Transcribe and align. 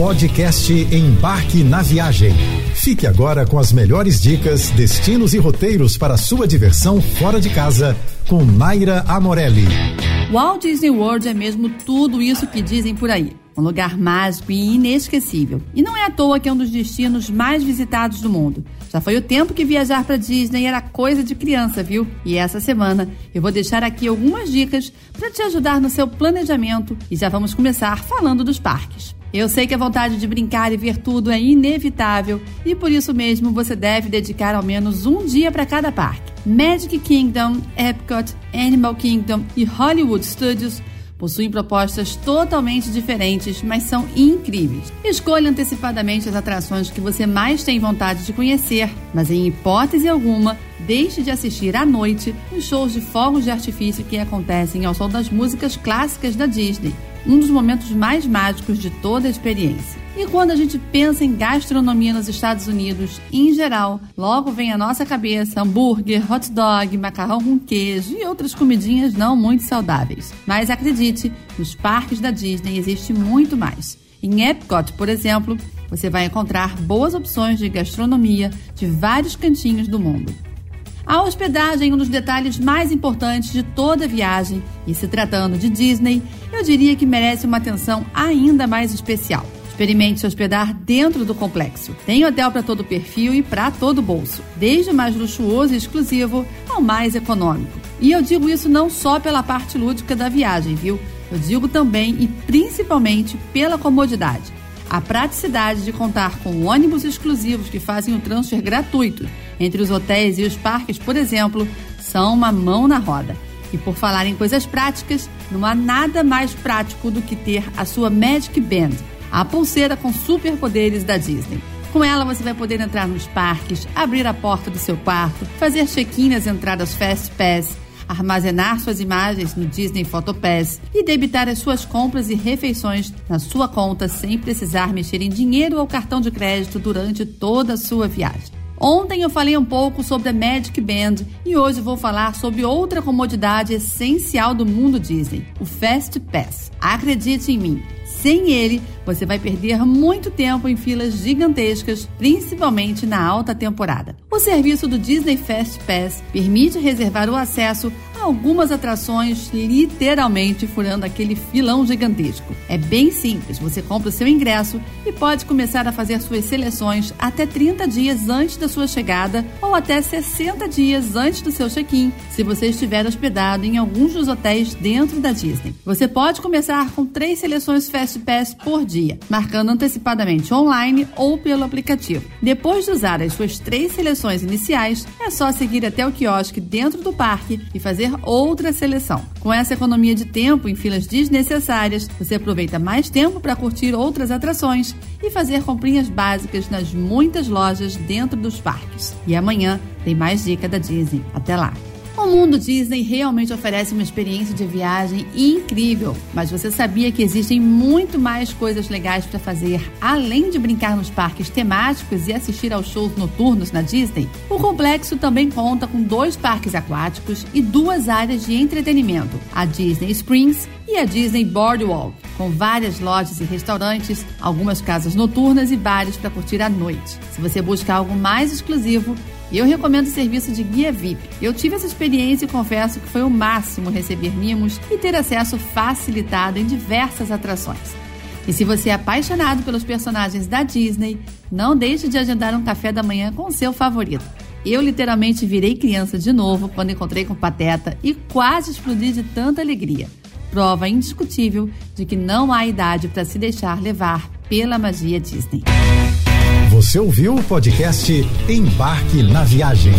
Podcast 0.00 0.72
Embarque 0.72 1.62
na 1.62 1.82
Viagem. 1.82 2.32
Fique 2.74 3.06
agora 3.06 3.46
com 3.46 3.58
as 3.58 3.70
melhores 3.70 4.18
dicas, 4.18 4.70
destinos 4.70 5.34
e 5.34 5.38
roteiros 5.38 5.98
para 5.98 6.16
sua 6.16 6.48
diversão 6.48 7.02
fora 7.02 7.38
de 7.38 7.50
casa 7.50 7.94
com 8.26 8.42
Naira 8.42 9.04
Amorelli. 9.06 9.66
Walt 10.32 10.62
Disney 10.62 10.88
World 10.88 11.28
é 11.28 11.34
mesmo 11.34 11.68
tudo 11.84 12.22
isso 12.22 12.46
que 12.46 12.62
dizem 12.62 12.94
por 12.94 13.10
aí. 13.10 13.36
Um 13.54 13.60
lugar 13.60 13.98
mágico 13.98 14.50
e 14.50 14.74
inesquecível. 14.74 15.60
E 15.74 15.82
não 15.82 15.94
é 15.94 16.06
à 16.06 16.10
toa 16.10 16.40
que 16.40 16.48
é 16.48 16.52
um 16.52 16.56
dos 16.56 16.70
destinos 16.70 17.28
mais 17.28 17.62
visitados 17.62 18.22
do 18.22 18.30
mundo. 18.30 18.64
Já 18.90 19.02
foi 19.02 19.18
o 19.18 19.22
tempo 19.22 19.52
que 19.52 19.66
viajar 19.66 20.02
para 20.04 20.16
Disney 20.16 20.64
era 20.64 20.80
coisa 20.80 21.22
de 21.22 21.34
criança, 21.34 21.82
viu? 21.82 22.06
E 22.24 22.38
essa 22.38 22.58
semana 22.58 23.06
eu 23.34 23.42
vou 23.42 23.52
deixar 23.52 23.84
aqui 23.84 24.08
algumas 24.08 24.50
dicas 24.50 24.90
para 25.12 25.30
te 25.30 25.42
ajudar 25.42 25.78
no 25.78 25.90
seu 25.90 26.08
planejamento 26.08 26.96
e 27.10 27.16
já 27.16 27.28
vamos 27.28 27.52
começar 27.52 27.98
falando 27.98 28.42
dos 28.42 28.58
parques. 28.58 29.19
Eu 29.32 29.48
sei 29.48 29.66
que 29.66 29.74
a 29.74 29.78
vontade 29.78 30.16
de 30.16 30.26
brincar 30.26 30.72
e 30.72 30.76
ver 30.76 30.96
tudo 30.96 31.30
é 31.30 31.40
inevitável 31.40 32.40
e 32.64 32.74
por 32.74 32.90
isso 32.90 33.14
mesmo 33.14 33.52
você 33.52 33.76
deve 33.76 34.08
dedicar 34.08 34.54
ao 34.54 34.62
menos 34.62 35.06
um 35.06 35.24
dia 35.24 35.52
para 35.52 35.64
cada 35.64 35.92
parque. 35.92 36.32
Magic 36.44 36.98
Kingdom, 36.98 37.60
Epcot, 37.76 38.34
Animal 38.52 38.94
Kingdom 38.96 39.44
e 39.56 39.64
Hollywood 39.64 40.26
Studios 40.26 40.82
possuem 41.16 41.50
propostas 41.50 42.16
totalmente 42.16 42.90
diferentes, 42.90 43.62
mas 43.62 43.82
são 43.82 44.08
incríveis. 44.16 44.90
Escolha 45.04 45.50
antecipadamente 45.50 46.28
as 46.28 46.34
atrações 46.34 46.90
que 46.90 47.00
você 47.00 47.26
mais 47.26 47.62
tem 47.62 47.78
vontade 47.78 48.24
de 48.24 48.32
conhecer, 48.32 48.90
mas 49.12 49.30
em 49.30 49.46
hipótese 49.46 50.08
alguma, 50.08 50.56
deixe 50.86 51.22
de 51.22 51.30
assistir 51.30 51.76
à 51.76 51.84
noite 51.84 52.34
os 52.56 52.64
shows 52.64 52.92
de 52.92 53.00
fogos 53.00 53.44
de 53.44 53.50
artifício 53.50 54.04
que 54.04 54.18
acontecem 54.18 54.84
ao 54.84 54.94
som 54.94 55.08
das 55.08 55.30
músicas 55.30 55.76
clássicas 55.76 56.36
da 56.36 56.46
Disney 56.46 56.94
um 57.26 57.38
dos 57.38 57.50
momentos 57.50 57.90
mais 57.90 58.26
mágicos 58.26 58.78
de 58.78 58.90
toda 58.90 59.28
a 59.28 59.30
experiência. 59.30 60.00
E 60.16 60.26
quando 60.26 60.50
a 60.50 60.56
gente 60.56 60.78
pensa 60.78 61.24
em 61.24 61.36
gastronomia 61.36 62.12
nos 62.12 62.28
Estados 62.28 62.66
Unidos, 62.66 63.20
em 63.32 63.54
geral, 63.54 64.00
logo 64.16 64.50
vem 64.50 64.72
à 64.72 64.78
nossa 64.78 65.06
cabeça 65.06 65.60
hambúrguer, 65.60 66.30
hot 66.30 66.50
dog, 66.50 66.96
macarrão 66.98 67.40
com 67.42 67.58
queijo 67.58 68.16
e 68.16 68.24
outras 68.24 68.54
comidinhas 68.54 69.14
não 69.14 69.36
muito 69.36 69.62
saudáveis. 69.62 70.32
Mas 70.46 70.68
acredite, 70.68 71.32
nos 71.58 71.74
parques 71.74 72.20
da 72.20 72.30
Disney 72.30 72.76
existe 72.76 73.12
muito 73.12 73.56
mais. 73.56 73.98
Em 74.22 74.42
Epcot, 74.42 74.92
por 74.94 75.08
exemplo, 75.08 75.56
você 75.88 76.10
vai 76.10 76.26
encontrar 76.26 76.76
boas 76.76 77.14
opções 77.14 77.58
de 77.58 77.68
gastronomia 77.68 78.50
de 78.74 78.86
vários 78.86 79.36
cantinhos 79.36 79.88
do 79.88 79.98
mundo. 79.98 80.49
A 81.10 81.22
hospedagem 81.22 81.90
é 81.90 81.92
um 81.92 81.96
dos 81.96 82.08
detalhes 82.08 82.56
mais 82.56 82.92
importantes 82.92 83.52
de 83.52 83.64
toda 83.64 84.06
viagem, 84.06 84.62
e 84.86 84.94
se 84.94 85.08
tratando 85.08 85.58
de 85.58 85.68
Disney, 85.68 86.22
eu 86.52 86.62
diria 86.62 86.94
que 86.94 87.04
merece 87.04 87.46
uma 87.46 87.56
atenção 87.56 88.06
ainda 88.14 88.64
mais 88.64 88.94
especial. 88.94 89.44
Experimente 89.68 90.20
se 90.20 90.26
hospedar 90.28 90.72
dentro 90.72 91.24
do 91.24 91.34
complexo. 91.34 91.96
Tem 92.06 92.24
hotel 92.24 92.52
para 92.52 92.62
todo 92.62 92.84
perfil 92.84 93.34
e 93.34 93.42
para 93.42 93.72
todo 93.72 94.00
bolso, 94.00 94.40
desde 94.54 94.92
o 94.92 94.94
mais 94.94 95.16
luxuoso 95.16 95.74
e 95.74 95.76
exclusivo 95.76 96.46
ao 96.68 96.80
mais 96.80 97.16
econômico. 97.16 97.76
E 98.00 98.12
eu 98.12 98.22
digo 98.22 98.48
isso 98.48 98.68
não 98.68 98.88
só 98.88 99.18
pela 99.18 99.42
parte 99.42 99.76
lúdica 99.76 100.14
da 100.14 100.28
viagem, 100.28 100.76
viu? 100.76 101.00
Eu 101.28 101.40
digo 101.40 101.66
também 101.66 102.18
e 102.20 102.28
principalmente 102.28 103.36
pela 103.52 103.76
comodidade. 103.76 104.52
A 104.88 105.00
praticidade 105.00 105.84
de 105.84 105.92
contar 105.92 106.38
com 106.38 106.66
ônibus 106.66 107.02
exclusivos 107.02 107.68
que 107.68 107.80
fazem 107.80 108.14
o 108.14 108.20
transfer 108.20 108.62
gratuito 108.62 109.28
entre 109.60 109.82
os 109.82 109.90
hotéis 109.90 110.38
e 110.38 110.42
os 110.42 110.56
parques, 110.56 110.98
por 110.98 111.14
exemplo, 111.14 111.68
são 112.00 112.32
uma 112.32 112.50
mão 112.50 112.88
na 112.88 112.98
roda. 112.98 113.36
E 113.72 113.78
por 113.78 113.94
falar 113.94 114.26
em 114.26 114.34
coisas 114.34 114.66
práticas, 114.66 115.28
não 115.52 115.64
há 115.64 115.74
nada 115.74 116.24
mais 116.24 116.52
prático 116.54 117.10
do 117.10 117.22
que 117.22 117.36
ter 117.36 117.62
a 117.76 117.84
sua 117.84 118.10
Magic 118.10 118.58
Band, 118.60 118.96
a 119.30 119.44
pulseira 119.44 119.96
com 119.96 120.12
superpoderes 120.12 121.04
da 121.04 121.16
Disney. 121.16 121.62
Com 121.92 122.02
ela 122.02 122.24
você 122.24 122.42
vai 122.42 122.54
poder 122.54 122.80
entrar 122.80 123.06
nos 123.06 123.26
parques, 123.28 123.86
abrir 123.94 124.26
a 124.26 124.34
porta 124.34 124.70
do 124.70 124.78
seu 124.78 124.96
quarto, 124.96 125.44
fazer 125.58 125.86
check-in 125.86 126.30
nas 126.30 126.46
entradas 126.46 126.94
Fast 126.94 127.30
Pass, 127.32 127.76
armazenar 128.08 128.80
suas 128.80 129.00
imagens 129.00 129.54
no 129.54 129.66
Disney 129.66 130.04
PhotoPass 130.04 130.80
e 130.92 131.04
debitar 131.04 131.48
as 131.48 131.58
suas 131.58 131.84
compras 131.84 132.28
e 132.28 132.34
refeições 132.34 133.12
na 133.28 133.38
sua 133.38 133.68
conta 133.68 134.08
sem 134.08 134.36
precisar 134.38 134.92
mexer 134.92 135.22
em 135.22 135.28
dinheiro 135.28 135.78
ou 135.78 135.86
cartão 135.86 136.20
de 136.20 136.30
crédito 136.30 136.78
durante 136.78 137.24
toda 137.24 137.74
a 137.74 137.76
sua 137.76 138.08
viagem. 138.08 138.59
Ontem 138.82 139.20
eu 139.20 139.28
falei 139.28 139.58
um 139.58 139.64
pouco 139.64 140.02
sobre 140.02 140.30
a 140.30 140.32
Magic 140.32 140.80
Band 140.80 141.16
e 141.44 141.54
hoje 141.54 141.82
vou 141.82 141.98
falar 141.98 142.34
sobre 142.34 142.64
outra 142.64 143.02
comodidade 143.02 143.74
essencial 143.74 144.54
do 144.54 144.64
mundo 144.64 144.98
Disney, 144.98 145.46
o 145.60 145.66
Fast 145.66 146.18
Pass. 146.18 146.72
Acredite 146.80 147.52
em 147.52 147.58
mim, 147.58 147.82
sem 148.22 148.50
ele, 148.50 148.82
você 149.04 149.24
vai 149.24 149.38
perder 149.38 149.84
muito 149.84 150.30
tempo 150.30 150.68
em 150.68 150.76
filas 150.76 151.14
gigantescas, 151.14 152.08
principalmente 152.18 153.06
na 153.06 153.22
alta 153.22 153.54
temporada. 153.54 154.16
O 154.30 154.38
serviço 154.38 154.86
do 154.86 154.98
Disney 154.98 155.36
Fast 155.36 155.80
Pass 155.84 156.22
permite 156.32 156.78
reservar 156.78 157.28
o 157.28 157.36
acesso 157.36 157.92
algumas 158.20 158.70
atrações 158.70 159.50
literalmente 159.52 160.66
furando 160.66 161.06
aquele 161.06 161.34
filão 161.34 161.86
gigantesco. 161.86 162.54
É 162.68 162.76
bem 162.76 163.10
simples, 163.10 163.58
você 163.58 163.82
compra 163.82 164.08
o 164.08 164.12
seu 164.12 164.28
ingresso 164.28 164.80
e 165.06 165.12
pode 165.12 165.44
começar 165.44 165.88
a 165.88 165.92
fazer 165.92 166.20
suas 166.20 166.44
seleções 166.44 167.14
até 167.18 167.46
30 167.46 167.88
dias 167.88 168.28
antes 168.28 168.56
da 168.56 168.68
sua 168.68 168.86
chegada 168.86 169.44
ou 169.60 169.74
até 169.74 170.00
60 170.00 170.68
dias 170.68 171.16
antes 171.16 171.40
do 171.40 171.50
seu 171.50 171.68
check-in, 171.68 172.12
se 172.30 172.42
você 172.42 172.66
estiver 172.66 173.06
hospedado 173.06 173.64
em 173.64 173.78
alguns 173.78 174.12
dos 174.12 174.28
hotéis 174.28 174.74
dentro 174.74 175.18
da 175.20 175.32
Disney. 175.32 175.74
Você 175.84 176.06
pode 176.06 176.40
começar 176.40 176.90
com 176.90 177.06
três 177.06 177.38
seleções 177.38 177.88
Fast 177.88 178.09
Pass 178.18 178.54
por 178.54 178.84
dia, 178.84 179.18
marcando 179.28 179.70
antecipadamente 179.70 180.52
online 180.52 181.06
ou 181.16 181.38
pelo 181.38 181.64
aplicativo. 181.64 182.24
Depois 182.42 182.84
de 182.84 182.90
usar 182.90 183.22
as 183.22 183.32
suas 183.32 183.58
três 183.58 183.92
seleções 183.92 184.42
iniciais, 184.42 185.06
é 185.20 185.30
só 185.30 185.50
seguir 185.52 185.84
até 185.84 186.06
o 186.06 186.12
quiosque 186.12 186.60
dentro 186.60 187.02
do 187.02 187.12
parque 187.12 187.60
e 187.74 187.80
fazer 187.80 188.12
outra 188.22 188.72
seleção. 188.72 189.24
Com 189.40 189.52
essa 189.52 189.74
economia 189.74 190.14
de 190.14 190.26
tempo 190.26 190.68
em 190.68 190.74
filas 190.74 191.06
desnecessárias, 191.06 192.08
você 192.18 192.34
aproveita 192.34 192.78
mais 192.78 193.08
tempo 193.08 193.40
para 193.40 193.56
curtir 193.56 193.94
outras 193.94 194.30
atrações 194.30 194.94
e 195.22 195.30
fazer 195.30 195.62
comprinhas 195.62 196.08
básicas 196.08 196.68
nas 196.68 196.92
muitas 196.92 197.48
lojas 197.48 197.96
dentro 197.96 198.38
dos 198.38 198.60
parques. 198.60 199.14
E 199.26 199.34
amanhã 199.34 199.80
tem 200.04 200.14
mais 200.14 200.44
dica 200.44 200.68
da 200.68 200.78
Disney. 200.78 201.24
Até 201.34 201.56
lá! 201.56 201.72
O 202.16 202.26
mundo 202.26 202.58
Disney 202.58 203.02
realmente 203.02 203.52
oferece 203.52 203.92
uma 203.92 204.02
experiência 204.02 204.54
de 204.54 204.66
viagem 204.66 205.26
incrível, 205.34 206.16
mas 206.34 206.50
você 206.50 206.70
sabia 206.70 207.10
que 207.10 207.22
existem 207.22 207.58
muito 207.60 208.18
mais 208.18 208.52
coisas 208.52 208.88
legais 208.88 209.24
para 209.24 209.38
fazer 209.38 209.80
além 210.00 210.50
de 210.50 210.58
brincar 210.58 210.96
nos 210.96 211.08
parques 211.08 211.48
temáticos 211.48 212.28
e 212.28 212.32
assistir 212.32 212.72
aos 212.72 212.88
shows 212.88 213.16
noturnos 213.16 213.72
na 213.72 213.80
Disney? 213.82 214.28
O 214.48 214.58
complexo 214.58 215.16
também 215.16 215.50
conta 215.50 215.86
com 215.86 216.02
dois 216.02 216.36
parques 216.36 216.74
aquáticos 216.74 217.46
e 217.54 217.62
duas 217.62 218.08
áreas 218.08 218.44
de 218.44 218.54
entretenimento, 218.54 219.40
a 219.52 219.64
Disney 219.64 220.10
Springs 220.10 220.68
e 220.90 220.96
a 220.96 221.04
Disney 221.04 221.44
Boardwalk, 221.44 222.12
com 222.36 222.50
várias 222.50 222.98
lojas 222.98 223.40
e 223.40 223.44
restaurantes, 223.44 224.26
algumas 224.40 224.82
casas 224.82 225.14
noturnas 225.14 225.70
e 225.70 225.76
bares 225.76 226.16
para 226.16 226.30
curtir 226.30 226.60
à 226.60 226.68
noite. 226.68 227.16
Se 227.30 227.40
você 227.40 227.62
busca 227.62 227.94
algo 227.94 228.12
mais 228.16 228.52
exclusivo, 228.52 229.14
eu 229.52 229.64
recomendo 229.64 230.08
o 230.08 230.10
serviço 230.10 230.50
de 230.50 230.64
guia 230.64 230.90
VIP. 230.90 231.20
Eu 231.40 231.54
tive 231.54 231.76
essa 231.76 231.86
experiência 231.86 232.44
e 232.44 232.48
confesso 232.48 232.98
que 232.98 233.08
foi 233.08 233.22
o 233.22 233.30
máximo 233.30 233.88
receber 233.88 234.30
mimos 234.30 234.80
e 234.90 234.98
ter 234.98 235.14
acesso 235.14 235.56
facilitado 235.58 236.58
em 236.58 236.66
diversas 236.66 237.30
atrações. 237.30 237.94
E 238.48 238.52
se 238.52 238.64
você 238.64 238.88
é 238.88 238.94
apaixonado 238.94 239.62
pelos 239.62 239.84
personagens 239.84 240.48
da 240.48 240.64
Disney, 240.64 241.20
não 241.52 241.76
deixe 241.76 242.08
de 242.08 242.18
agendar 242.18 242.52
um 242.52 242.64
café 242.64 242.90
da 242.90 243.02
manhã 243.02 243.32
com 243.32 243.46
o 243.46 243.52
seu 243.52 243.72
favorito. 243.72 244.24
Eu 244.66 244.80
literalmente 244.80 245.46
virei 245.46 245.76
criança 245.76 246.18
de 246.18 246.32
novo 246.32 246.68
quando 246.68 246.90
encontrei 246.90 247.24
com 247.24 247.34
Pateta 247.34 247.96
e 248.02 248.12
quase 248.12 248.72
explodi 248.72 249.12
de 249.12 249.22
tanta 249.22 249.62
alegria. 249.62 250.08
Prova 250.50 250.88
indiscutível 250.88 251.70
de 251.94 252.04
que 252.04 252.16
não 252.16 252.52
há 252.52 252.66
idade 252.66 253.08
para 253.08 253.24
se 253.24 253.38
deixar 253.38 253.80
levar 253.80 254.28
pela 254.48 254.78
magia 254.78 255.20
Disney. 255.20 255.62
Você 256.70 256.98
ouviu 256.98 257.34
o 257.34 257.42
podcast 257.42 258.12
Embarque 258.48 259.22
na 259.22 259.44
Viagem. 259.44 259.92